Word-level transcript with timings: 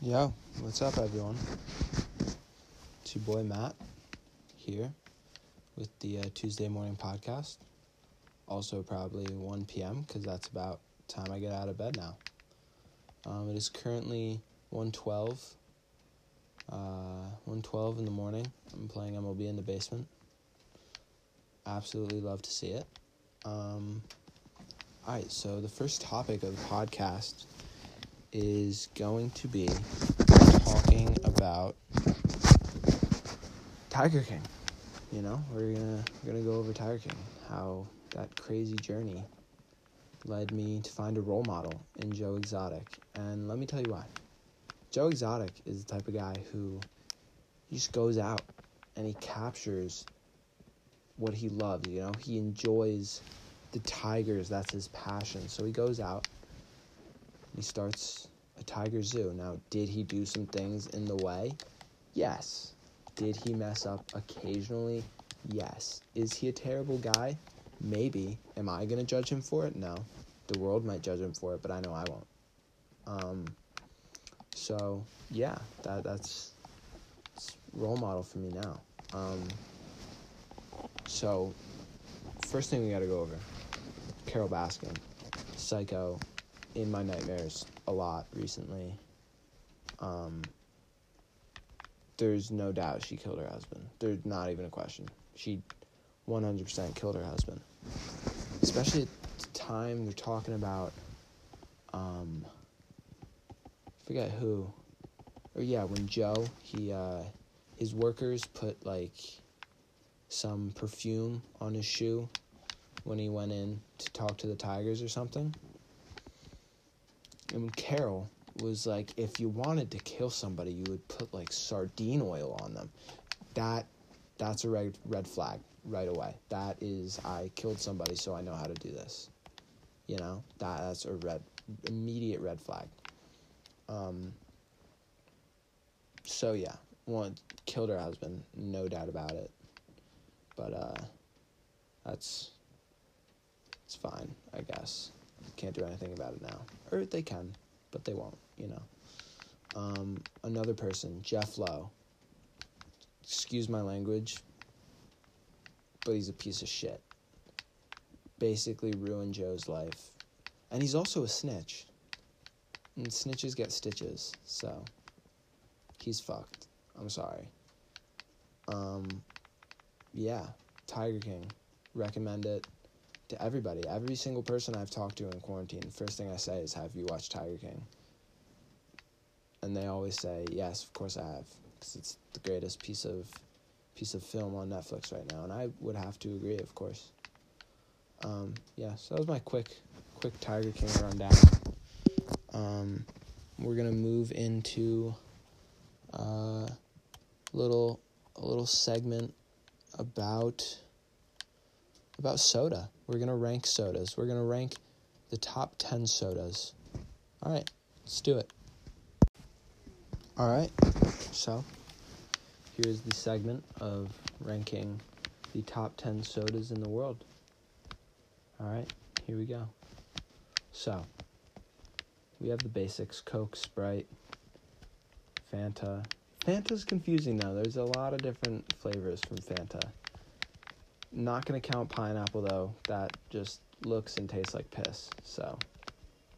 Yo, 0.00 0.32
what's 0.60 0.80
up, 0.80 0.96
everyone? 0.96 1.34
It's 3.02 3.16
your 3.16 3.24
boy 3.24 3.42
Matt 3.42 3.74
here 4.56 4.92
with 5.74 5.88
the 5.98 6.20
uh, 6.20 6.24
Tuesday 6.36 6.68
morning 6.68 6.94
podcast. 6.94 7.56
Also, 8.46 8.80
probably 8.84 9.24
1 9.24 9.64
p.m. 9.64 10.04
because 10.06 10.24
that's 10.24 10.46
about 10.46 10.78
time 11.08 11.32
I 11.32 11.40
get 11.40 11.50
out 11.50 11.68
of 11.68 11.76
bed 11.76 11.96
now. 11.96 12.16
Um, 13.26 13.50
it 13.50 13.56
is 13.56 13.68
currently 13.68 14.40
1:12. 14.72 15.54
Uh, 16.70 16.76
1:12 17.48 17.98
in 17.98 18.04
the 18.04 18.12
morning. 18.12 18.46
I'm 18.74 18.86
playing 18.86 19.16
MLB 19.16 19.48
in 19.48 19.56
the 19.56 19.62
basement. 19.62 20.06
Absolutely 21.66 22.20
love 22.20 22.40
to 22.42 22.50
see 22.50 22.68
it. 22.68 22.86
Um, 23.44 24.02
all 25.04 25.14
right, 25.14 25.28
so 25.28 25.60
the 25.60 25.68
first 25.68 26.02
topic 26.02 26.44
of 26.44 26.56
the 26.56 26.62
podcast 26.68 27.46
is 28.32 28.88
going 28.94 29.30
to 29.30 29.48
be 29.48 29.68
talking 30.64 31.16
about 31.24 31.76
Tiger 33.88 34.22
King. 34.22 34.42
You 35.12 35.22
know, 35.22 35.42
we're 35.50 35.72
gonna 35.72 36.04
we're 36.22 36.32
gonna 36.32 36.44
go 36.44 36.52
over 36.52 36.72
Tiger 36.72 36.98
King, 36.98 37.16
how 37.48 37.86
that 38.10 38.34
crazy 38.36 38.76
journey 38.76 39.24
led 40.24 40.52
me 40.52 40.80
to 40.82 40.90
find 40.90 41.16
a 41.16 41.20
role 41.20 41.44
model 41.46 41.80
in 41.96 42.12
Joe 42.12 42.36
Exotic, 42.36 42.86
and 43.14 43.48
let 43.48 43.58
me 43.58 43.66
tell 43.66 43.80
you 43.80 43.90
why. 43.90 44.04
Joe 44.90 45.08
Exotic 45.08 45.52
is 45.64 45.84
the 45.84 45.92
type 45.94 46.08
of 46.08 46.14
guy 46.14 46.34
who 46.52 46.80
he 47.68 47.76
just 47.76 47.92
goes 47.92 48.18
out 48.18 48.42
and 48.96 49.06
he 49.06 49.14
captures 49.20 50.04
what 51.16 51.34
he 51.34 51.48
loves. 51.48 51.88
You 51.88 52.02
know, 52.02 52.12
he 52.20 52.38
enjoys 52.38 53.20
the 53.72 53.80
tigers. 53.80 54.48
That's 54.48 54.72
his 54.72 54.88
passion. 54.88 55.48
So 55.48 55.64
he 55.64 55.72
goes 55.72 56.00
out 56.00 56.26
he 57.58 57.62
starts 57.62 58.28
a 58.60 58.62
tiger 58.62 59.02
zoo. 59.02 59.32
Now, 59.36 59.58
did 59.68 59.88
he 59.88 60.04
do 60.04 60.24
some 60.24 60.46
things 60.46 60.86
in 60.86 61.06
the 61.06 61.16
way? 61.16 61.50
Yes. 62.14 62.74
Did 63.16 63.34
he 63.34 63.52
mess 63.52 63.84
up 63.84 64.04
occasionally? 64.14 65.02
Yes. 65.48 66.00
Is 66.14 66.32
he 66.32 66.46
a 66.46 66.52
terrible 66.52 66.98
guy? 66.98 67.36
Maybe. 67.80 68.38
Am 68.56 68.68
I 68.68 68.84
going 68.84 69.00
to 69.00 69.04
judge 69.04 69.28
him 69.28 69.42
for 69.42 69.66
it? 69.66 69.74
No. 69.74 69.96
The 70.46 70.60
world 70.60 70.84
might 70.84 71.02
judge 71.02 71.18
him 71.18 71.32
for 71.32 71.52
it, 71.54 71.60
but 71.60 71.72
I 71.72 71.80
know 71.80 71.92
I 71.92 72.04
won't. 72.08 72.26
Um, 73.08 73.44
so, 74.54 75.04
yeah, 75.32 75.58
that 75.82 76.04
that's, 76.04 76.52
role 77.72 77.96
model 77.96 78.22
for 78.22 78.38
me 78.38 78.50
now. 78.50 78.80
Um, 79.12 79.42
so, 81.06 81.52
first 82.46 82.70
thing 82.70 82.84
we 82.84 82.92
got 82.92 83.00
to 83.00 83.06
go 83.06 83.18
over 83.18 83.36
Carole 84.26 84.48
Baskin, 84.48 84.96
Psycho, 85.56 86.20
in 86.78 86.90
my 86.90 87.02
nightmares 87.02 87.66
a 87.86 87.92
lot 87.92 88.26
recently. 88.34 88.94
Um, 89.98 90.48
there's 92.18 92.50
no 92.50 92.72
doubt 92.72 93.02
she 93.02 93.16
killed 93.16 93.38
her 93.40 93.48
husband. 93.48 93.84
There's 93.98 94.24
not 94.24 94.50
even 94.50 94.64
a 94.64 94.70
question. 94.70 95.10
She 95.34 95.62
100% 96.28 96.94
killed 96.94 97.16
her 97.16 97.24
husband. 97.24 97.60
Especially 98.62 99.02
at 99.02 99.08
the 99.38 99.58
time 99.58 100.04
they're 100.04 100.14
talking 100.14 100.54
about, 100.54 100.92
um, 101.92 102.44
forget 104.06 104.30
who, 104.30 104.72
or 105.54 105.62
yeah, 105.62 105.84
when 105.84 106.06
Joe 106.06 106.44
he 106.62 106.92
uh, 106.92 107.22
his 107.76 107.94
workers 107.94 108.46
put 108.46 108.84
like 108.84 109.14
some 110.28 110.72
perfume 110.76 111.42
on 111.60 111.74
his 111.74 111.86
shoe 111.86 112.28
when 113.04 113.18
he 113.18 113.28
went 113.28 113.52
in 113.52 113.80
to 113.98 114.12
talk 114.12 114.36
to 114.38 114.46
the 114.46 114.54
tigers 114.54 115.02
or 115.02 115.08
something 115.08 115.54
and 117.52 117.74
Carol 117.76 118.30
was 118.56 118.86
like, 118.86 119.10
if 119.16 119.40
you 119.40 119.48
wanted 119.48 119.90
to 119.92 119.98
kill 119.98 120.30
somebody, 120.30 120.72
you 120.72 120.84
would 120.90 121.06
put 121.08 121.32
like 121.32 121.52
sardine 121.52 122.22
oil 122.22 122.58
on 122.62 122.74
them. 122.74 122.90
That 123.54 123.86
that's 124.38 124.64
a 124.64 124.70
red 124.70 124.96
red 125.04 125.26
flag 125.26 125.60
right 125.84 126.08
away. 126.08 126.36
That 126.48 126.76
is, 126.80 127.18
I 127.24 127.50
killed 127.56 127.78
somebody, 127.78 128.14
so 128.14 128.34
I 128.34 128.42
know 128.42 128.54
how 128.54 128.66
to 128.66 128.74
do 128.74 128.90
this. 128.90 129.30
You 130.06 130.18
know, 130.18 130.42
that 130.58 130.78
that's 130.78 131.04
a 131.04 131.14
red 131.14 131.42
immediate 131.84 132.40
red 132.40 132.60
flag. 132.60 132.88
Um. 133.88 134.32
So 136.24 136.52
yeah, 136.52 136.74
one 137.06 137.36
killed 137.66 137.88
her 137.88 137.98
husband, 137.98 138.42
no 138.54 138.88
doubt 138.88 139.08
about 139.08 139.32
it. 139.32 139.50
But 140.56 140.74
uh, 140.74 141.04
that's 142.04 142.50
it's 143.86 143.96
fine, 143.96 144.34
I 144.52 144.60
guess 144.60 145.12
can't 145.56 145.74
do 145.74 145.84
anything 145.84 146.12
about 146.12 146.34
it 146.34 146.42
now. 146.42 146.60
Or 146.90 147.04
they 147.04 147.22
can, 147.22 147.54
but 147.90 148.04
they 148.04 148.14
won't, 148.14 148.38
you 148.56 148.68
know. 148.68 148.82
Um, 149.76 150.22
another 150.44 150.74
person, 150.74 151.20
Jeff 151.22 151.58
Lowe. 151.58 151.90
Excuse 153.22 153.68
my 153.68 153.82
language, 153.82 154.38
but 156.04 156.12
he's 156.12 156.28
a 156.28 156.32
piece 156.32 156.62
of 156.62 156.68
shit. 156.68 157.02
Basically 158.38 158.92
ruined 158.92 159.34
Joe's 159.34 159.68
life. 159.68 160.10
And 160.70 160.80
he's 160.80 160.94
also 160.94 161.24
a 161.24 161.28
snitch. 161.28 161.86
And 162.96 163.06
snitches 163.08 163.54
get 163.54 163.70
stitches, 163.70 164.32
so 164.44 164.82
he's 166.02 166.20
fucked. 166.20 166.66
I'm 166.98 167.10
sorry. 167.10 167.48
Um, 168.66 169.06
yeah, 170.14 170.46
Tiger 170.86 171.18
King. 171.18 171.50
Recommend 171.94 172.46
it 172.46 172.66
to 173.28 173.42
everybody, 173.42 173.86
every 173.86 174.14
single 174.14 174.42
person 174.42 174.74
I've 174.74 174.90
talked 174.90 175.16
to 175.18 175.30
in 175.30 175.40
quarantine, 175.40 175.80
the 175.80 175.90
first 175.90 176.16
thing 176.16 176.30
I 176.32 176.36
say 176.36 176.60
is, 176.60 176.72
"Have 176.72 176.94
you 176.94 177.04
watched 177.06 177.32
Tiger 177.32 177.58
King?" 177.58 177.86
And 179.62 179.76
they 179.76 179.86
always 179.86 180.18
say, 180.18 180.46
"Yes, 180.50 180.84
of 180.84 180.92
course 180.94 181.16
I 181.16 181.26
have," 181.26 181.46
because 181.74 181.96
it's 181.96 182.16
the 182.32 182.40
greatest 182.40 182.82
piece 182.82 183.04
of 183.04 183.28
piece 183.94 184.14
of 184.14 184.22
film 184.22 184.54
on 184.54 184.70
Netflix 184.70 185.12
right 185.12 185.30
now, 185.32 185.42
and 185.42 185.52
I 185.52 185.68
would 185.80 185.96
have 185.96 186.18
to 186.20 186.28
agree, 186.34 186.56
of 186.58 186.74
course. 186.74 187.10
Um, 188.22 188.54
yeah, 188.76 188.94
so 188.94 189.14
that 189.14 189.20
was 189.20 189.28
my 189.28 189.40
quick 189.40 189.76
quick 190.14 190.38
Tiger 190.40 190.72
King 190.72 190.90
rundown. 191.02 191.34
Um, 192.52 193.04
we're 193.58 193.74
gonna 193.74 193.92
move 193.92 194.32
into 194.32 195.14
a 196.14 196.20
uh, 196.20 196.68
little 197.52 198.00
a 198.36 198.46
little 198.46 198.66
segment 198.66 199.34
about 199.98 200.78
about 202.18 202.40
soda. 202.40 202.88
We're 203.06 203.18
going 203.18 203.28
to 203.28 203.34
rank 203.34 203.66
sodas. 203.66 204.16
We're 204.16 204.26
going 204.26 204.38
to 204.38 204.44
rank 204.44 204.74
the 205.30 205.36
top 205.36 205.74
10 205.78 206.06
sodas. 206.06 206.74
All 207.42 207.52
right, 207.52 207.68
let's 208.04 208.20
do 208.20 208.38
it. 208.38 208.50
All 210.36 210.48
right, 210.48 210.70
so 211.32 211.64
here's 212.76 213.00
the 213.00 213.14
segment 213.14 213.64
of 213.80 214.08
ranking 214.40 215.00
the 215.52 215.62
top 215.62 215.96
10 215.96 216.22
sodas 216.22 216.70
in 216.70 216.82
the 216.82 216.88
world. 216.88 217.24
All 218.60 218.68
right, 218.68 218.86
here 219.26 219.36
we 219.36 219.44
go. 219.44 219.68
So, 220.72 221.04
we 222.40 222.48
have 222.48 222.60
the 222.60 222.68
basics 222.68 223.20
Coke, 223.20 223.56
Sprite, 223.56 224.06
Fanta. 225.52 226.04
Fanta's 226.44 226.84
confusing 226.84 227.36
now. 227.36 227.52
There's 227.52 227.76
a 227.76 227.84
lot 227.84 228.12
of 228.12 228.22
different 228.22 228.72
flavors 228.80 229.20
from 229.26 229.38
Fanta. 229.38 229.82
Not 231.12 231.46
gonna 231.46 231.60
count 231.60 231.88
pineapple 231.88 232.42
though. 232.42 232.74
That 232.86 233.12
just 233.30 233.60
looks 233.84 234.16
and 234.16 234.28
tastes 234.28 234.54
like 234.54 234.70
piss. 234.70 235.10
So, 235.22 235.58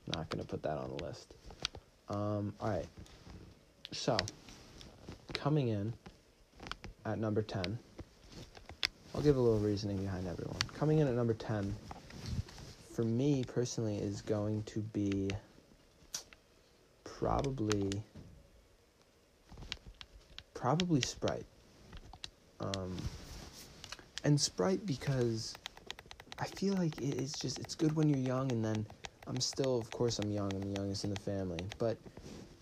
not 0.07 0.29
gonna 0.29 0.45
put 0.45 0.63
that 0.63 0.79
on 0.79 0.97
the 0.97 1.05
list. 1.05 1.35
Um, 2.09 2.55
all 2.61 2.71
right. 2.71 2.87
So, 3.93 4.17
coming 5.33 5.69
in 5.69 5.93
at 7.05 7.19
number 7.19 7.43
ten. 7.43 7.79
I'll 9.15 9.23
give 9.23 9.37
a 9.37 9.41
little 9.41 9.59
reasoning 9.59 9.97
behind 9.97 10.29
everyone. 10.29 10.61
Coming 10.79 11.01
in 11.01 11.09
at 11.09 11.15
number 11.15 11.35
ten, 11.35 11.75
for 12.93 13.03
me 13.03 13.45
personally, 13.45 13.97
is 13.99 14.23
going 14.23 14.63
to 14.65 14.81
be 14.81 15.31
probably 17.03 17.91
probably 20.55 21.01
Sprite. 21.01 21.47
Um, 22.61 22.97
and 24.25 24.41
Sprite 24.41 24.87
because 24.87 25.59
I 26.39 26.45
feel 26.47 26.75
like 26.75 26.99
it's 26.99 27.41
just 27.41 27.59
it's 27.59 27.75
good 27.75 27.95
when 27.97 28.09
you're 28.09 28.19
young, 28.19 28.51
and 28.51 28.65
then 28.65 28.87
I'm 29.27 29.41
still, 29.41 29.79
of 29.79 29.91
course, 29.93 30.19
I'm 30.19 30.31
young. 30.31 30.57
I'm 30.57 30.65
the 30.65 30.71
youngest 30.73 31.05
in 31.05 31.11
the 31.11 31.17
family, 31.17 31.65
but 31.79 31.99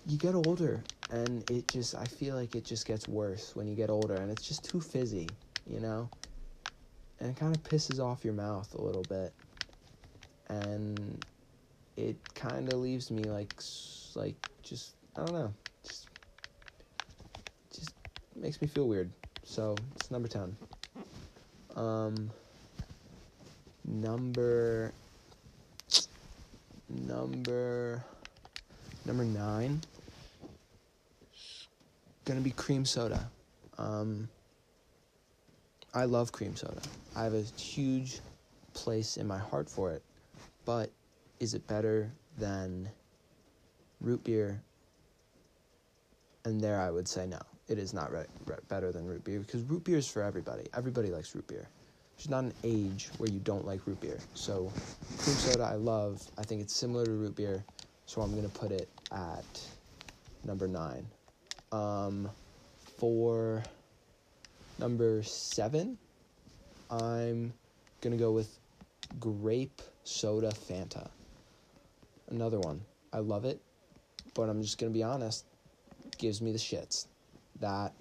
you 0.07 0.19
get 0.19 0.35
older, 0.35 0.83
and 1.11 1.49
it 1.49 1.69
just 1.69 1.95
I 1.95 2.07
feel 2.07 2.35
like 2.35 2.55
it 2.55 2.65
just 2.65 2.87
gets 2.87 3.07
worse 3.09 3.55
when 3.55 3.67
you 3.69 3.75
get 3.75 3.91
older, 3.91 4.17
and 4.19 4.31
it's 4.31 4.43
just 4.43 4.65
too 4.65 4.81
fizzy, 4.81 5.31
you 5.67 5.81
know, 5.81 6.11
and 7.21 7.31
it 7.31 7.37
kind 7.37 7.55
of 7.55 7.63
pisses 7.63 8.01
off 8.01 8.25
your 8.25 8.35
mouth 8.35 8.75
a 8.75 8.83
little 8.83 9.05
bit, 9.05 9.33
and 10.49 11.25
it 11.97 12.17
kind 12.35 12.69
of 12.69 12.79
leaves 12.79 13.11
me 13.11 13.31
like 13.31 13.49
like 14.15 14.37
just 14.63 14.95
I 15.17 15.21
don't 15.21 15.33
know, 15.33 15.55
just 15.85 16.09
just 17.73 17.95
makes 18.37 18.61
me 18.61 18.69
feel 18.69 18.89
weird. 18.89 19.11
So 19.45 19.77
it's 19.97 20.11
number 20.11 20.29
ten. 20.29 20.57
Um, 21.79 22.31
number 23.85 24.93
number 26.89 28.03
number 29.07 29.25
nine 29.25 29.81
gonna 32.25 32.41
be 32.41 32.51
cream 32.51 32.85
soda. 32.85 33.31
Um, 33.79 34.29
I 35.95 36.05
love 36.05 36.33
cream 36.33 36.57
soda. 36.57 36.83
I 37.15 37.23
have 37.23 37.35
a 37.35 37.43
huge 37.43 38.19
place 38.75 39.17
in 39.17 39.27
my 39.27 39.39
heart 39.39 39.71
for 39.71 39.93
it. 39.93 40.03
But 40.65 40.91
is 41.39 41.55
it 41.55 41.67
better 41.69 42.11
than 42.37 42.89
root 44.01 44.23
beer? 44.25 44.61
And 46.45 46.61
there 46.61 46.81
I 46.81 46.91
would 46.91 47.07
say 47.07 47.27
no. 47.27 47.41
It 47.69 47.79
is 47.79 47.93
not 47.93 48.11
re- 48.11 48.25
re- 48.47 48.57
better 48.69 48.93
than 48.93 49.07
root 49.07 49.25
beer 49.25 49.41
because 49.41 49.63
root 49.63 49.85
beer 49.85 49.99
is 49.99 50.09
for 50.09 50.23
everybody. 50.23 50.65
Everybody 50.75 51.11
likes 51.11 51.35
root 51.35 51.47
beer. 51.47 51.69
There's 52.17 52.31
not 52.31 52.45
an 52.45 52.55
age 52.65 53.11
where 53.19 53.29
you 53.29 53.39
don't 53.41 53.67
like 53.67 53.87
root 53.87 54.01
beer. 54.01 54.19
So, 54.35 54.73
cream 55.19 55.37
soda 55.37 55.65
I 55.65 55.75
love. 55.75 56.23
I 56.39 56.45
think 56.45 56.63
it's 56.63 56.75
similar 56.75 57.05
to 57.05 57.13
root 57.13 57.37
beer. 57.37 57.63
So 58.07 58.23
I'm 58.23 58.31
going 58.31 58.49
to 58.49 58.59
put 58.59 58.73
it 58.73 58.89
at 59.13 59.45
number 60.45 60.67
nine. 60.67 61.07
Um, 61.71 62.31
for 62.97 63.63
number 64.79 65.23
seven, 65.23 65.99
I'm 66.91 67.53
going 68.01 68.13
to 68.13 68.17
go 68.17 68.33
with 68.33 68.59
grape 69.21 69.83
soda 70.05 70.49
Fanta. 70.51 71.11
Another 72.31 72.59
one. 72.59 72.81
I 73.13 73.19
love 73.19 73.45
it, 73.45 73.61
but 74.35 74.49
I'm 74.49 74.63
just 74.63 74.79
going 74.79 74.93
to 74.93 74.97
be 74.97 75.03
honest. 75.03 75.45
Gives 76.19 76.41
me 76.41 76.51
the 76.51 76.59
shits. 76.59 77.07
That 77.61 77.93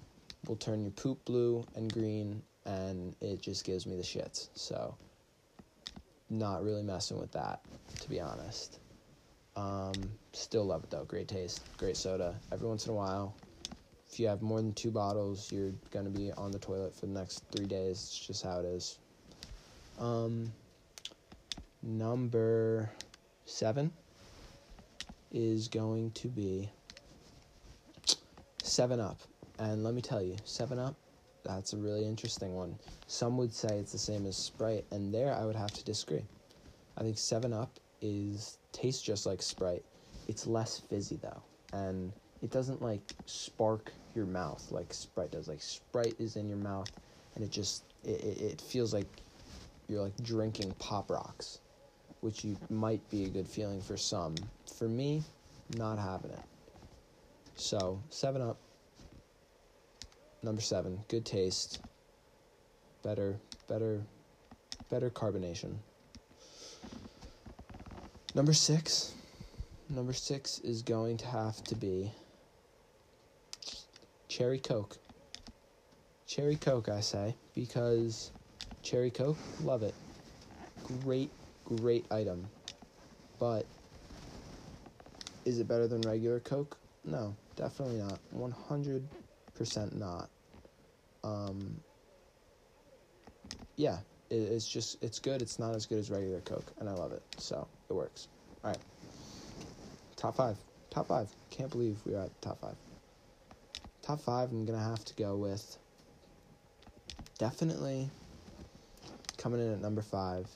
will 0.46 0.56
turn 0.56 0.82
your 0.82 0.92
poop 0.92 1.24
blue 1.24 1.64
and 1.74 1.92
green, 1.92 2.42
and 2.64 3.14
it 3.20 3.40
just 3.42 3.64
gives 3.64 3.86
me 3.86 3.96
the 3.96 4.02
shits. 4.02 4.48
So, 4.54 4.94
not 6.30 6.62
really 6.62 6.82
messing 6.82 7.18
with 7.18 7.32
that, 7.32 7.60
to 8.00 8.08
be 8.08 8.20
honest. 8.20 8.80
Um, 9.56 9.92
still 10.32 10.64
love 10.64 10.84
it 10.84 10.90
though. 10.90 11.04
Great 11.04 11.26
taste, 11.26 11.62
great 11.78 11.96
soda. 11.96 12.34
Every 12.52 12.68
once 12.68 12.86
in 12.86 12.92
a 12.92 12.94
while, 12.94 13.34
if 14.10 14.20
you 14.20 14.28
have 14.28 14.40
more 14.40 14.58
than 14.58 14.72
two 14.72 14.92
bottles, 14.92 15.50
you're 15.50 15.72
gonna 15.90 16.10
be 16.10 16.30
on 16.32 16.52
the 16.52 16.58
toilet 16.58 16.94
for 16.94 17.06
the 17.06 17.12
next 17.12 17.42
three 17.50 17.66
days. 17.66 17.98
It's 17.98 18.18
just 18.18 18.44
how 18.44 18.60
it 18.60 18.66
is. 18.66 18.98
Um, 19.98 20.52
number 21.82 22.88
seven 23.46 23.90
is 25.32 25.66
going 25.68 26.12
to 26.12 26.28
be 26.28 26.70
Seven 28.62 29.00
Up, 29.00 29.20
and 29.58 29.84
let 29.84 29.94
me 29.94 30.00
tell 30.00 30.22
you, 30.22 30.36
Seven 30.44 30.78
Up. 30.78 30.94
That's 31.44 31.72
a 31.72 31.76
really 31.76 32.04
interesting 32.04 32.54
one. 32.54 32.78
Some 33.06 33.38
would 33.38 33.52
say 33.54 33.78
it's 33.78 33.92
the 33.92 33.98
same 33.98 34.26
as 34.26 34.36
Sprite, 34.36 34.84
and 34.90 35.12
there 35.12 35.32
I 35.34 35.44
would 35.44 35.56
have 35.56 35.72
to 35.72 35.84
disagree. 35.84 36.24
I 36.96 37.02
think 37.02 37.16
Seven 37.16 37.52
Up 37.52 37.78
is 38.00 38.58
tastes 38.72 39.02
just 39.02 39.26
like 39.26 39.42
Sprite. 39.42 39.84
It's 40.26 40.46
less 40.46 40.78
fizzy 40.78 41.18
though, 41.22 41.42
and 41.72 42.12
it 42.42 42.50
doesn't 42.50 42.82
like 42.82 43.00
spark 43.26 43.92
your 44.14 44.26
mouth 44.26 44.64
like 44.70 44.92
Sprite 44.92 45.30
does. 45.30 45.48
Like 45.48 45.62
Sprite 45.62 46.14
is 46.18 46.36
in 46.36 46.48
your 46.48 46.58
mouth, 46.58 46.90
and 47.34 47.44
it 47.44 47.50
just 47.50 47.84
it, 48.04 48.22
it, 48.22 48.40
it 48.40 48.60
feels 48.60 48.92
like 48.92 49.08
you're 49.88 50.02
like 50.02 50.16
drinking 50.22 50.74
pop 50.78 51.10
rocks, 51.10 51.60
which 52.20 52.44
you 52.44 52.56
might 52.68 53.08
be 53.10 53.24
a 53.24 53.28
good 53.28 53.48
feeling 53.48 53.80
for 53.80 53.96
some. 53.96 54.34
For 54.76 54.88
me, 54.88 55.22
not 55.76 55.98
having 55.98 56.30
it. 56.30 56.44
So 57.54 58.00
Seven 58.10 58.42
Up, 58.42 58.58
number 60.42 60.60
seven, 60.60 61.00
good 61.08 61.24
taste, 61.24 61.80
better, 63.02 63.38
better, 63.68 64.02
better 64.90 65.10
carbonation. 65.10 65.76
Number 68.34 68.52
six. 68.52 69.14
Number 69.90 70.12
six 70.12 70.58
is 70.58 70.82
going 70.82 71.16
to 71.18 71.26
have 71.26 71.64
to 71.64 71.74
be 71.74 72.12
Cherry 74.28 74.58
Coke. 74.58 74.98
Cherry 76.26 76.56
Coke, 76.56 76.90
I 76.90 77.00
say, 77.00 77.34
because 77.54 78.30
Cherry 78.82 79.10
Coke, 79.10 79.38
love 79.64 79.82
it. 79.82 79.94
Great, 81.02 81.30
great 81.64 82.04
item. 82.12 82.46
But 83.38 83.64
is 85.46 85.58
it 85.58 85.66
better 85.66 85.88
than 85.88 86.02
regular 86.02 86.40
Coke? 86.40 86.76
No, 87.04 87.34
definitely 87.56 87.98
not. 87.98 88.20
100% 88.36 89.02
not. 89.94 90.28
Um, 91.24 91.80
yeah, 93.76 93.98
it, 94.30 94.34
it's 94.34 94.68
just, 94.68 95.02
it's 95.02 95.18
good. 95.18 95.42
It's 95.42 95.58
not 95.58 95.74
as 95.74 95.86
good 95.86 95.98
as 95.98 96.10
regular 96.10 96.40
Coke, 96.40 96.72
and 96.78 96.88
I 96.88 96.92
love 96.92 97.12
it. 97.12 97.22
So 97.38 97.66
it 97.88 97.92
works. 97.92 98.28
All 98.64 98.70
right. 98.70 98.80
Top 100.16 100.36
five. 100.36 100.56
Top 100.90 101.08
five. 101.08 101.28
Can't 101.50 101.70
believe 101.70 101.98
we 102.04 102.14
are 102.14 102.24
at 102.24 102.42
top 102.42 102.60
five. 102.60 102.76
Top 104.02 104.20
five, 104.20 104.50
I'm 104.50 104.64
to 104.78 104.84
have 104.84 105.04
to 105.04 105.14
go 105.14 105.36
with 105.36 105.78
definitely 107.38 108.10
coming 109.36 109.60
in 109.60 109.72
at 109.72 109.80
number 109.80 110.02
five 110.02 110.48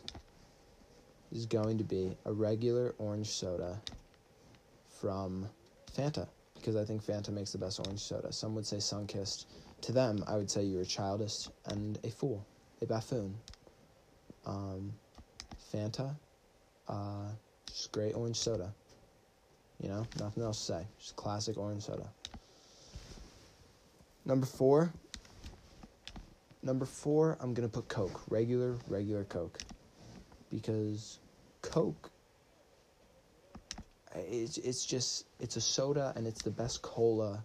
is 1.30 1.46
going 1.46 1.78
to 1.78 1.84
be 1.84 2.16
a 2.24 2.32
regular 2.32 2.94
orange 2.98 3.28
soda 3.28 3.80
from 5.00 5.48
Fanta 5.96 6.26
because 6.62 6.76
I 6.76 6.84
think 6.84 7.04
Fanta 7.04 7.30
makes 7.30 7.50
the 7.50 7.58
best 7.58 7.80
orange 7.80 7.98
soda. 7.98 8.32
Some 8.32 8.54
would 8.54 8.64
say 8.64 8.76
Sunkist. 8.76 9.46
To 9.80 9.92
them, 9.92 10.22
I 10.28 10.36
would 10.36 10.48
say 10.48 10.62
you're 10.62 10.82
a 10.82 10.86
childish 10.86 11.48
and 11.66 11.98
a 12.04 12.10
fool, 12.10 12.46
a 12.80 12.86
buffoon. 12.86 13.34
Um, 14.46 14.92
Fanta, 15.74 16.14
uh, 16.88 17.30
just 17.66 17.90
great 17.90 18.14
orange 18.14 18.36
soda. 18.36 18.72
You 19.80 19.88
know, 19.88 20.06
nothing 20.20 20.44
else 20.44 20.64
to 20.66 20.72
say. 20.74 20.86
Just 21.00 21.16
classic 21.16 21.58
orange 21.58 21.82
soda. 21.82 22.08
Number 24.24 24.46
four. 24.46 24.92
Number 26.62 26.86
four, 26.86 27.36
I'm 27.40 27.54
gonna 27.54 27.68
put 27.68 27.88
Coke. 27.88 28.22
Regular, 28.30 28.76
regular 28.86 29.24
Coke. 29.24 29.58
Because 30.48 31.18
Coke 31.60 32.12
it's 34.14 34.58
it's 34.58 34.84
just 34.84 35.26
it's 35.40 35.56
a 35.56 35.60
soda 35.60 36.12
and 36.16 36.26
it's 36.26 36.42
the 36.42 36.50
best 36.50 36.82
cola 36.82 37.42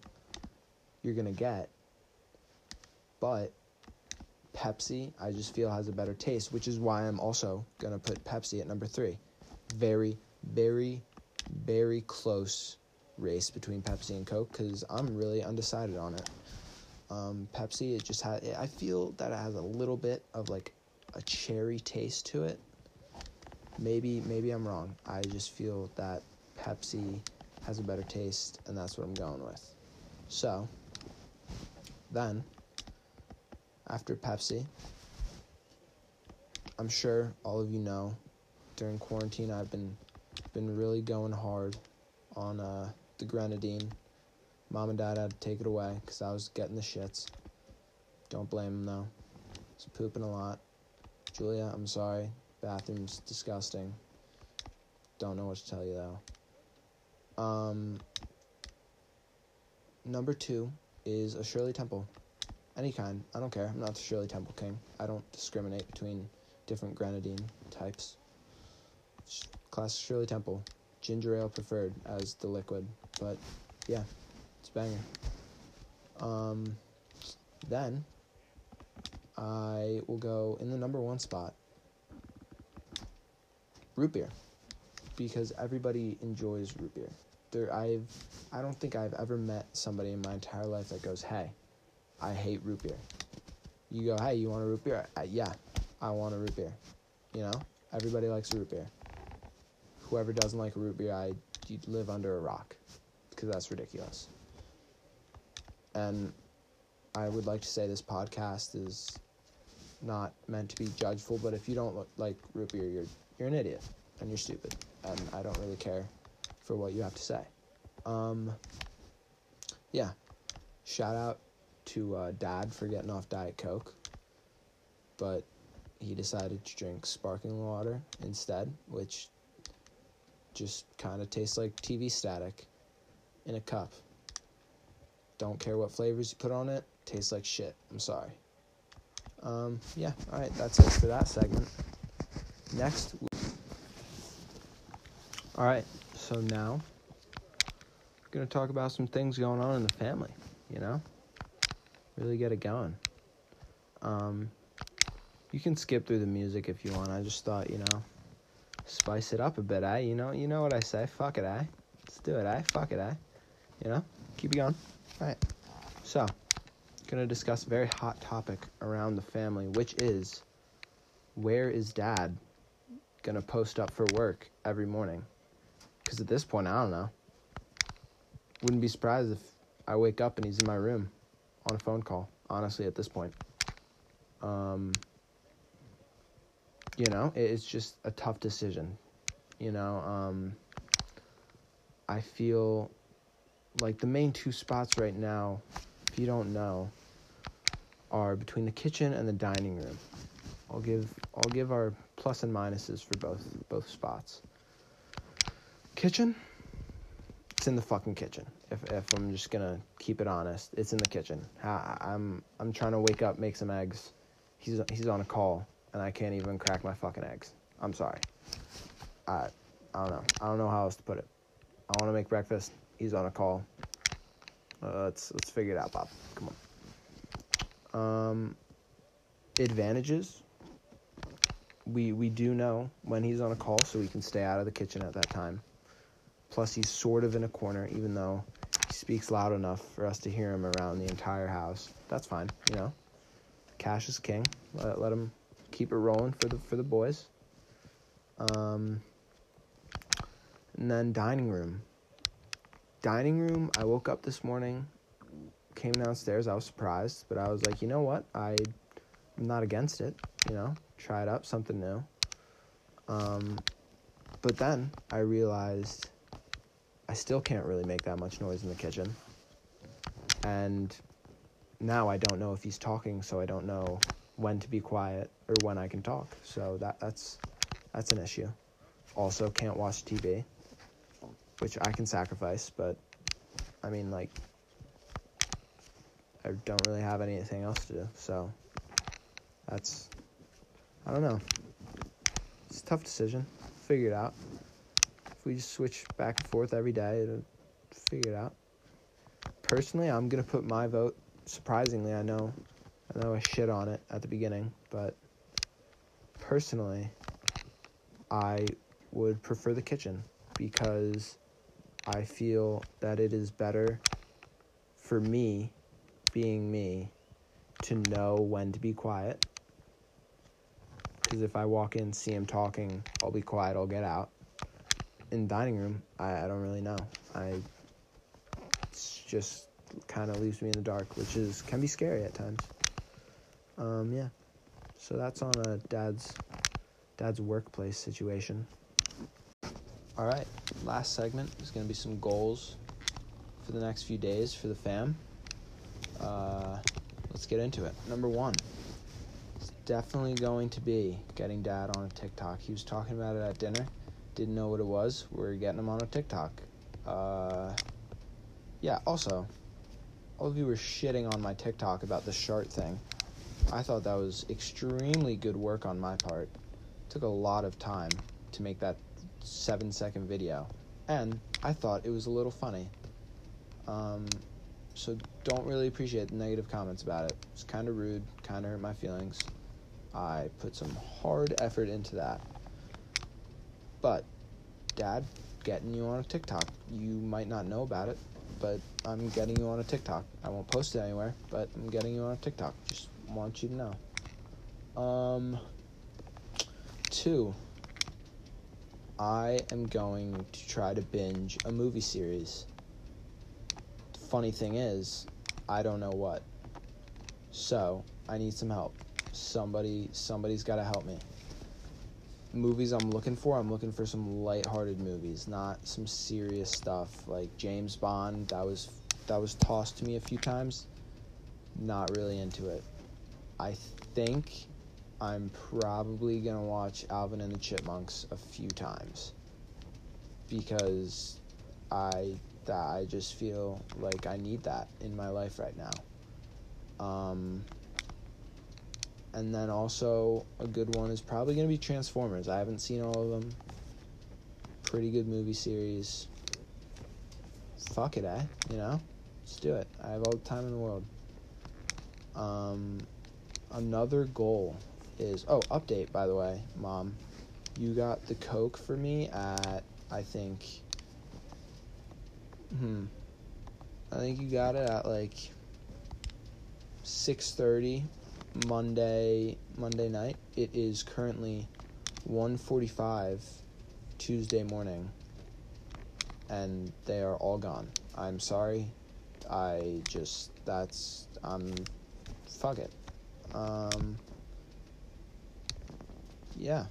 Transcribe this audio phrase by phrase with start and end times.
[1.04, 1.70] you're gonna get.
[3.20, 3.52] But
[4.56, 8.24] Pepsi, I just feel has a better taste, which is why I'm also gonna put
[8.24, 9.18] Pepsi at number three.
[9.76, 10.18] Very,
[10.52, 11.02] very,
[11.66, 12.78] very close
[13.18, 16.30] race between Pepsi and Coke because I'm really undecided on it.
[17.10, 18.42] Um, Pepsi, it just has.
[18.58, 20.74] I feel that it has a little bit of like
[21.14, 22.60] a cherry taste to it.
[23.80, 24.96] Maybe, maybe I'm wrong.
[25.06, 26.24] I just feel that
[26.58, 27.22] Pepsi
[27.66, 29.76] has a better taste, and that's what I'm going with.
[30.28, 30.68] So,
[32.12, 32.44] then,
[33.90, 34.66] after Pepsi,
[36.80, 38.16] I'm sure all of you know,
[38.76, 39.98] during quarantine, I've been
[40.54, 41.76] been really going hard
[42.36, 43.92] on uh, the grenadine.
[44.70, 47.28] Mom and Dad had to take it away because I was getting the shits.
[48.30, 49.08] Don't blame them though.
[49.56, 50.60] I was pooping a lot.
[51.34, 52.30] Julia, I'm sorry.
[52.62, 53.94] Bathroom's disgusting.
[55.20, 56.20] Don't know what to tell you though.
[57.38, 58.00] Um,
[60.06, 60.72] number two
[61.06, 62.08] is a Shirley Temple.
[62.76, 63.24] Any kind.
[63.36, 63.68] I don't care.
[63.68, 64.78] I'm not the Shirley Temple king.
[65.00, 66.30] I don't discriminate between
[66.66, 67.40] different grenadine
[67.72, 68.18] types.
[69.72, 70.64] Classic Shirley Temple.
[71.02, 72.88] Ginger ale preferred as the liquid.
[73.20, 73.38] But
[73.88, 74.04] yeah,
[74.60, 75.00] it's banger.
[76.20, 76.76] Um,
[77.70, 78.04] then
[79.38, 81.54] I will go in the number one spot.
[83.96, 84.30] Root beer,
[85.16, 87.10] because everybody enjoys root beer.
[87.52, 88.10] There, I've,
[88.52, 91.52] I don't think I've ever met somebody in my entire life that goes, "Hey,
[92.22, 92.98] I hate root beer."
[93.92, 95.54] You go, "Hey, you want a root beer?" I, yeah,
[96.02, 96.74] I want a root beer.
[97.34, 98.88] You know, everybody likes root beer.
[100.02, 101.34] Whoever doesn't like root beer, I
[101.68, 102.76] you live under a rock,
[103.32, 104.30] because that's ridiculous.
[105.96, 106.34] and
[107.16, 109.20] I would like to say this podcast is
[110.02, 113.06] not meant to be judgeful, but if you don't look like root beer, you're
[113.40, 113.84] you're an idiot
[114.20, 116.06] and you're stupid, and I don't really care
[116.68, 117.42] for what you have to say.
[118.06, 118.52] Um,
[119.94, 120.10] yeah,
[120.84, 121.40] shout out
[121.86, 123.96] to uh, Dad for getting off Diet Coke,
[125.18, 125.46] but
[126.00, 129.30] he decided to drink sparkling water instead, which
[130.54, 132.66] just kind of tastes like TV static
[133.46, 133.94] in a cup.
[135.38, 137.76] Don't care what flavors you put on it, tastes like shit.
[137.92, 138.32] I'm sorry.
[139.44, 141.70] Um, yeah, all right, that's it for that segment.
[142.76, 143.16] Next.
[145.56, 145.86] All right,
[146.28, 146.82] so now
[147.64, 150.30] I'm going to talk about some things going on in the family,
[150.70, 151.02] you know?
[152.18, 152.94] Really get it going.
[154.02, 154.52] Um,
[155.54, 157.10] you can skip through the music if you want.
[157.12, 158.04] I just thought, you know,
[158.86, 160.00] spice it up a bit, eh?
[160.00, 161.08] You know, you know what I say.
[161.18, 161.64] Fuck it, eh?
[162.06, 162.62] Let's do it, eh?
[162.74, 163.14] Fuck it, eh?
[163.86, 164.04] You know?
[164.36, 164.76] Keep it going.
[165.22, 165.46] All right.
[166.04, 166.26] So,
[167.10, 170.44] going to discuss a very hot topic around the family, which is
[171.36, 172.36] where is dad
[173.24, 175.24] going to post up for work every morning?
[176.08, 177.10] Because at this point, I don't know.
[178.64, 179.40] Wouldn't be surprised if
[179.90, 181.12] I wake up and he's in my room
[181.66, 183.34] on a phone call, honestly, at this point.
[184.42, 184.94] Um,
[186.96, 188.98] you know, it's just a tough decision.
[189.60, 190.56] You know, um,
[192.08, 192.90] I feel
[193.82, 195.62] like the main two spots right now,
[196.10, 196.90] if you don't know,
[198.12, 199.98] are between the kitchen and the dining room.
[200.72, 204.42] I'll give I'll give our plus and minuses for both both spots.
[205.98, 206.36] Kitchen,
[207.58, 208.46] it's in the fucking kitchen.
[208.70, 211.44] If if I'm just gonna keep it honest, it's in the kitchen.
[211.64, 214.14] I, I'm I'm trying to wake up, make some eggs.
[214.60, 217.56] He's he's on a call, and I can't even crack my fucking eggs.
[217.82, 218.20] I'm sorry.
[219.28, 219.48] I
[219.96, 220.24] I don't know.
[220.40, 221.26] I don't know how else to put it.
[221.90, 222.74] I want to make breakfast.
[223.00, 223.66] He's on a call.
[224.84, 226.10] Uh, let's let's figure it out, Bob.
[226.36, 226.54] Come
[227.94, 228.00] on.
[228.00, 228.56] Um,
[229.60, 230.44] advantages.
[231.88, 234.66] We we do know when he's on a call, so we can stay out of
[234.66, 235.60] the kitchen at that time.
[236.58, 238.44] Plus, he's sort of in a corner, even though
[238.88, 241.94] he speaks loud enough for us to hear him around the entire house.
[242.08, 242.92] That's fine, you know.
[243.78, 244.44] Cash is king.
[244.74, 245.32] Let, let him
[245.70, 247.26] keep it rolling for the for the boys.
[248.40, 249.04] Um,
[250.80, 251.84] and then dining room.
[253.04, 253.70] Dining room.
[253.78, 254.88] I woke up this morning
[255.76, 256.48] came downstairs.
[256.48, 258.26] I was surprised, but I was like, you know what?
[258.34, 258.58] I'm
[259.38, 260.16] not against it.
[260.50, 262.04] You know, try it up, something new.
[263.08, 263.60] Um,
[264.42, 266.10] but then I realized
[267.10, 269.16] I still can't really make that much noise in the kitchen.
[270.44, 270.96] And
[271.80, 274.00] now I don't know if he's talking, so I don't know
[274.36, 276.28] when to be quiet or when I can talk.
[276.44, 277.38] So that that's
[277.94, 278.48] that's an issue.
[279.16, 280.44] Also, can't watch TV,
[281.60, 282.98] which I can sacrifice, but
[283.84, 284.30] I mean, like,
[286.46, 288.10] I don't really have anything else to do.
[288.16, 288.52] So
[289.68, 290.10] that's
[291.06, 291.40] I don't know.
[292.70, 293.46] It's a tough decision.
[293.88, 294.34] Figure it out.
[295.48, 297.42] We just switch back and forth every day, it'll
[297.92, 298.54] figure it out.
[299.62, 301.18] Personally, I'm gonna put my vote.
[301.46, 302.54] Surprisingly, I know,
[303.16, 305.16] I know I shit on it at the beginning, but
[306.42, 307.10] personally,
[308.30, 308.74] I
[309.14, 310.22] would prefer the kitchen
[310.58, 311.38] because
[312.06, 314.02] I feel that it is better
[314.98, 315.72] for me
[316.34, 317.10] being me
[317.84, 319.40] to know when to be quiet.
[321.24, 324.30] Because if I walk in, see him talking, I'll be quiet, I'll get out.
[325.32, 326.98] In dining room, I, I don't really know.
[327.36, 327.56] I
[329.28, 329.68] just
[330.08, 332.60] kind of leaves me in the dark, which is can be scary at times.
[333.78, 334.30] Um, yeah.
[334.98, 336.34] So that's on a dad's
[337.18, 338.66] dad's workplace situation.
[340.18, 340.48] All right,
[340.84, 342.76] last segment is going to be some goals
[343.64, 345.16] for the next few days for the fam.
[346.20, 346.80] Uh,
[347.30, 347.94] let's get into it.
[348.10, 348.56] Number one,
[349.58, 352.60] it's definitely going to be getting dad on a TikTok.
[352.60, 353.86] He was talking about it at dinner.
[354.38, 355.26] Didn't know what it was.
[355.32, 356.62] We're getting them on a TikTok.
[357.08, 357.74] Uh,
[358.82, 359.00] yeah.
[359.08, 359.48] Also,
[360.38, 363.00] all of you were shitting on my TikTok about the shart thing.
[363.74, 366.50] I thought that was extremely good work on my part.
[366.54, 368.12] It took a lot of time
[368.52, 368.98] to make that
[369.44, 370.68] seven second video,
[371.08, 372.88] and I thought it was a little funny.
[373.88, 374.28] Um,
[374.94, 377.34] so don't really appreciate the negative comments about it.
[377.54, 379.40] It's kind of rude, kind of hurt my feelings.
[380.14, 382.40] I put some hard effort into that.
[384.08, 384.24] But,
[384.96, 385.26] Dad,
[385.66, 386.64] getting you on a TikTok.
[386.90, 388.18] You might not know about it,
[388.62, 390.24] but I'm getting you on a TikTok.
[390.46, 392.74] I won't post it anywhere, but I'm getting you on a TikTok.
[392.88, 393.76] Just want you to
[394.96, 395.02] know.
[395.02, 395.60] Um,
[397.10, 397.54] two,
[399.20, 402.66] I am going to try to binge a movie series
[404.30, 405.28] funny thing is,
[405.68, 406.44] I don't know what.
[407.52, 408.96] So I need some help.
[409.34, 411.18] Somebody, somebody's got to help me.
[412.58, 417.56] Movies I'm looking for, I'm looking for some light-hearted movies, not some serious stuff like
[417.58, 418.48] James Bond.
[418.50, 418.90] That was
[419.28, 420.88] that was tossed to me a few times.
[421.80, 422.84] Not really into it.
[423.60, 423.76] I
[424.16, 424.52] think
[425.22, 429.34] I'm probably gonna watch Alvin and the Chipmunks a few times
[430.50, 431.40] because
[431.92, 432.34] I
[432.66, 437.06] that I just feel like I need that in my life right now.
[437.06, 437.64] Um,
[439.34, 442.48] and then also a good one is probably going to be Transformers.
[442.48, 443.50] I haven't seen all of them.
[444.84, 446.28] Pretty good movie series.
[447.94, 448.42] Fuck it, eh?
[448.72, 449.02] You know?
[449.44, 449.88] Let's do it.
[450.04, 451.04] I have all the time in the world.
[452.36, 453.00] Um,
[453.72, 454.76] another goal
[455.20, 457.16] is oh update by the way, mom.
[457.80, 460.64] You got the Coke for me at I think.
[462.78, 463.06] Hmm.
[464.12, 465.34] I think you got it at like
[467.04, 468.04] six thirty
[468.66, 470.38] Monday Monday night.
[470.56, 471.68] It is currently
[472.30, 473.42] 1:45
[474.18, 475.10] Tuesday morning
[476.50, 477.90] and they are all gone.
[478.16, 478.88] I'm sorry.
[479.50, 481.74] I just that's I'm
[482.48, 482.92] fuck it.
[483.54, 484.18] Um
[486.58, 486.86] yeah.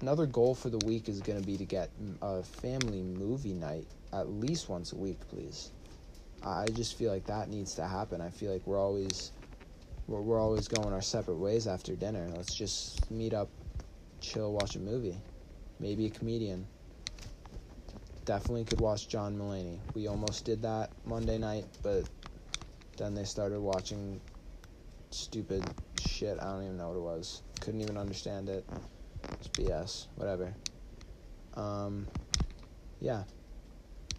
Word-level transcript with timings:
Another 0.00 0.26
goal 0.26 0.54
for 0.54 0.68
the 0.68 0.84
week 0.84 1.08
is 1.08 1.20
going 1.20 1.40
to 1.40 1.46
be 1.46 1.56
to 1.56 1.64
get 1.64 1.88
a 2.22 2.42
family 2.42 3.02
movie 3.02 3.54
night 3.54 3.86
at 4.12 4.28
least 4.28 4.68
once 4.68 4.92
a 4.92 4.96
week, 4.96 5.18
please. 5.28 5.70
I 6.42 6.66
just 6.66 6.98
feel 6.98 7.12
like 7.12 7.24
that 7.26 7.48
needs 7.48 7.76
to 7.76 7.86
happen. 7.86 8.20
I 8.20 8.30
feel 8.30 8.52
like 8.52 8.66
we're 8.66 8.80
always 8.80 9.30
we're, 10.08 10.20
we're 10.20 10.40
always 10.40 10.68
going 10.68 10.92
our 10.92 11.02
separate 11.02 11.36
ways 11.36 11.66
after 11.66 11.94
dinner. 11.94 12.28
Let's 12.34 12.54
just 12.54 13.10
meet 13.10 13.34
up, 13.34 13.48
chill, 14.20 14.52
watch 14.52 14.76
a 14.76 14.80
movie. 14.80 15.16
Maybe 15.80 16.06
a 16.06 16.10
comedian. 16.10 16.66
Definitely 18.24 18.64
could 18.64 18.80
watch 18.80 19.08
John 19.08 19.36
Mulaney. 19.36 19.78
We 19.94 20.06
almost 20.06 20.44
did 20.44 20.62
that 20.62 20.90
Monday 21.04 21.38
night, 21.38 21.64
but 21.82 22.08
then 22.96 23.14
they 23.14 23.24
started 23.24 23.60
watching 23.60 24.20
stupid 25.10 25.64
shit. 26.00 26.38
I 26.40 26.44
don't 26.52 26.62
even 26.62 26.76
know 26.76 26.88
what 26.88 26.96
it 26.96 27.02
was. 27.02 27.42
Couldn't 27.60 27.80
even 27.80 27.96
understand 27.96 28.48
it. 28.48 28.64
It's 29.32 29.48
BS. 29.48 30.06
Whatever. 30.16 30.54
Um, 31.54 32.06
yeah. 33.00 33.24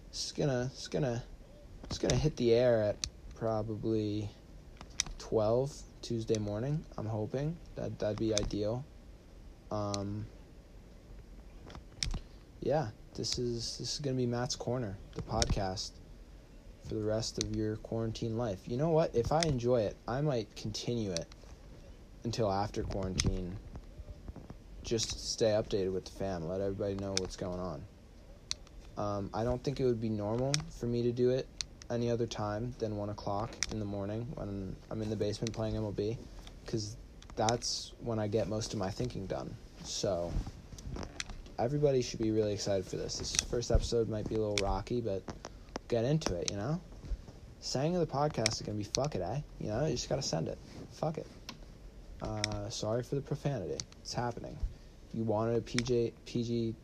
It's 0.10 0.32
gonna, 0.32 0.70
it's 0.74 0.88
gonna, 0.88 1.24
it's 1.86 1.98
gonna 1.98 2.16
hit 2.16 2.36
the 2.36 2.54
air 2.54 2.84
at 2.84 3.08
probably 3.36 4.30
12 5.24 5.74
Tuesday 6.02 6.38
morning. 6.38 6.84
I'm 6.98 7.06
hoping 7.06 7.56
that 7.76 7.98
that'd 7.98 8.20
be 8.20 8.34
ideal. 8.34 8.84
Um, 9.72 10.26
yeah, 12.60 12.90
this 13.16 13.40
is 13.40 13.78
this 13.78 13.94
is 13.94 14.00
gonna 14.00 14.18
be 14.18 14.26
Matt's 14.26 14.58
Corner, 14.58 14.98
the 15.16 15.22
podcast 15.22 15.92
for 16.86 16.96
the 16.96 17.02
rest 17.02 17.42
of 17.42 17.56
your 17.56 17.78
quarantine 17.78 18.38
life. 18.38 18.60
You 18.68 18.76
know 18.76 18.90
what? 18.90 19.16
If 19.16 19.32
I 19.32 19.44
enjoy 19.44 19.84
it, 19.84 19.96
I 20.10 20.20
might 20.20 20.54
continue 20.58 21.12
it 21.12 21.26
until 22.26 22.52
after 22.52 22.84
quarantine. 22.84 23.56
Just 24.84 25.12
to 25.12 25.18
stay 25.20 25.52
updated 25.52 25.94
with 25.94 26.04
the 26.04 26.12
fam, 26.12 26.50
let 26.50 26.60
everybody 26.60 26.96
know 26.96 27.16
what's 27.20 27.38
going 27.38 27.62
on. 27.62 27.82
Um, 28.98 29.30
I 29.34 29.46
don't 29.46 29.64
think 29.64 29.80
it 29.80 29.86
would 29.86 30.02
be 30.02 30.10
normal 30.10 30.52
for 30.78 30.86
me 30.86 31.02
to 31.04 31.14
do 31.14 31.30
it 31.30 31.48
any 31.90 32.10
other 32.10 32.26
time 32.26 32.74
than 32.80 32.98
one 32.98 33.10
o'clock 33.10 33.52
in 33.72 33.80
the 33.80 33.86
morning 33.86 34.28
when 34.36 34.76
I'm 34.90 35.02
in 35.02 35.10
the 35.10 35.16
basement 35.16 35.54
playing 35.54 35.76
MLB, 35.76 36.18
because 36.66 36.98
that's 37.36 37.94
when 38.00 38.20
I 38.20 38.28
get 38.28 38.48
most 38.48 38.74
of 38.74 38.80
my 38.80 38.90
thinking 38.90 39.26
done. 39.26 39.56
So 39.84 40.32
everybody 41.60 42.02
should 42.02 42.20
be 42.20 42.32
really 42.32 42.54
excited 42.54 42.86
for 42.86 42.98
this. 42.98 43.20
This 43.20 43.36
first 43.50 43.72
episode 43.72 44.10
might 44.10 44.28
be 44.28 44.36
a 44.36 44.40
little 44.40 44.58
rocky, 44.62 45.02
but 45.02 45.24
get 45.88 46.06
into 46.06 46.36
it. 46.36 46.52
You 46.52 46.58
know, 46.58 46.82
saying 47.60 47.96
of 47.96 48.08
the 48.08 48.14
podcast 48.14 48.54
is 48.54 48.62
gonna 48.62 48.78
be 48.78 48.84
fuck 48.84 49.16
it, 49.16 49.22
eh? 49.22 49.42
You 49.60 49.68
know, 49.68 49.86
you 49.86 49.94
just 49.94 50.10
gotta 50.10 50.22
send 50.22 50.48
it. 50.48 50.58
Fuck 50.92 51.18
it. 51.18 51.28
Uh, 52.22 52.70
sorry 52.70 53.04
for 53.04 53.16
the 53.16 53.22
profanity. 53.22 53.78
It's 54.02 54.14
happening. 54.14 54.58
You 55.14 55.24
wanted 55.24 55.58
a 55.58 55.62
PJ 55.62 56.14
PG 56.26 56.76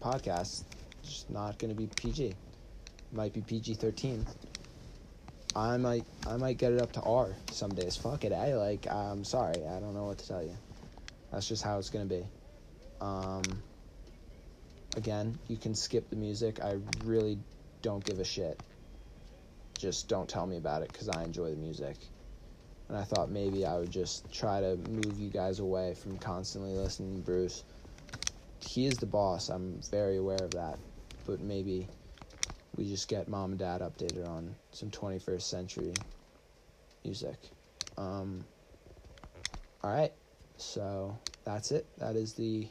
podcast, 0.00 0.64
it's 1.02 1.26
not 1.28 1.58
gonna 1.58 1.74
be 1.74 1.86
PG 1.86 2.34
might 3.12 3.32
be 3.32 3.40
PG 3.40 3.74
thirteen. 3.74 4.26
I 5.56 5.76
might 5.76 6.04
I 6.26 6.36
might 6.36 6.58
get 6.58 6.72
it 6.72 6.80
up 6.80 6.92
to 6.92 7.02
R 7.02 7.34
some 7.50 7.74
days. 7.74 7.96
Fuck 7.96 8.24
it, 8.24 8.32
I 8.32 8.54
like 8.54 8.90
I'm 8.90 9.24
sorry, 9.24 9.56
I 9.66 9.80
don't 9.80 9.94
know 9.94 10.04
what 10.04 10.18
to 10.18 10.28
tell 10.28 10.42
you. 10.42 10.56
That's 11.32 11.48
just 11.48 11.62
how 11.62 11.78
it's 11.78 11.90
gonna 11.90 12.04
be. 12.04 12.24
Um, 13.00 13.42
again, 14.96 15.38
you 15.48 15.56
can 15.56 15.74
skip 15.74 16.10
the 16.10 16.16
music. 16.16 16.62
I 16.62 16.78
really 17.04 17.38
don't 17.82 18.04
give 18.04 18.18
a 18.18 18.24
shit. 18.24 18.60
Just 19.78 20.08
don't 20.08 20.28
tell 20.28 20.46
me 20.46 20.56
about 20.56 20.82
it 20.82 20.92
because 20.92 21.08
I 21.08 21.22
enjoy 21.22 21.50
the 21.50 21.56
music. 21.56 21.96
And 22.88 22.96
I 22.96 23.04
thought 23.04 23.30
maybe 23.30 23.66
I 23.66 23.78
would 23.78 23.90
just 23.90 24.32
try 24.32 24.60
to 24.60 24.76
move 24.76 25.18
you 25.18 25.28
guys 25.28 25.60
away 25.60 25.94
from 25.94 26.18
constantly 26.18 26.72
listening 26.72 27.16
to 27.16 27.22
Bruce. 27.22 27.62
He 28.60 28.86
is 28.86 28.96
the 28.96 29.06
boss. 29.06 29.50
I'm 29.50 29.80
very 29.90 30.16
aware 30.16 30.42
of 30.42 30.52
that. 30.52 30.78
But 31.26 31.40
maybe 31.40 31.86
we 32.78 32.88
just 32.88 33.08
get 33.08 33.28
mom 33.28 33.50
and 33.50 33.58
dad 33.58 33.80
updated 33.80 34.26
on 34.28 34.54
some 34.70 34.88
21st 34.90 35.42
century 35.42 35.92
music. 37.04 37.36
Um, 37.96 38.44
all 39.82 39.90
right, 39.90 40.12
so 40.56 41.18
that's 41.44 41.72
it. 41.72 41.86
That 41.98 42.14
is 42.14 42.34
the 42.34 42.68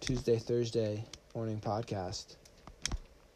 Tuesday, 0.00 0.38
Thursday 0.38 1.04
morning 1.34 1.60
podcast. 1.60 2.34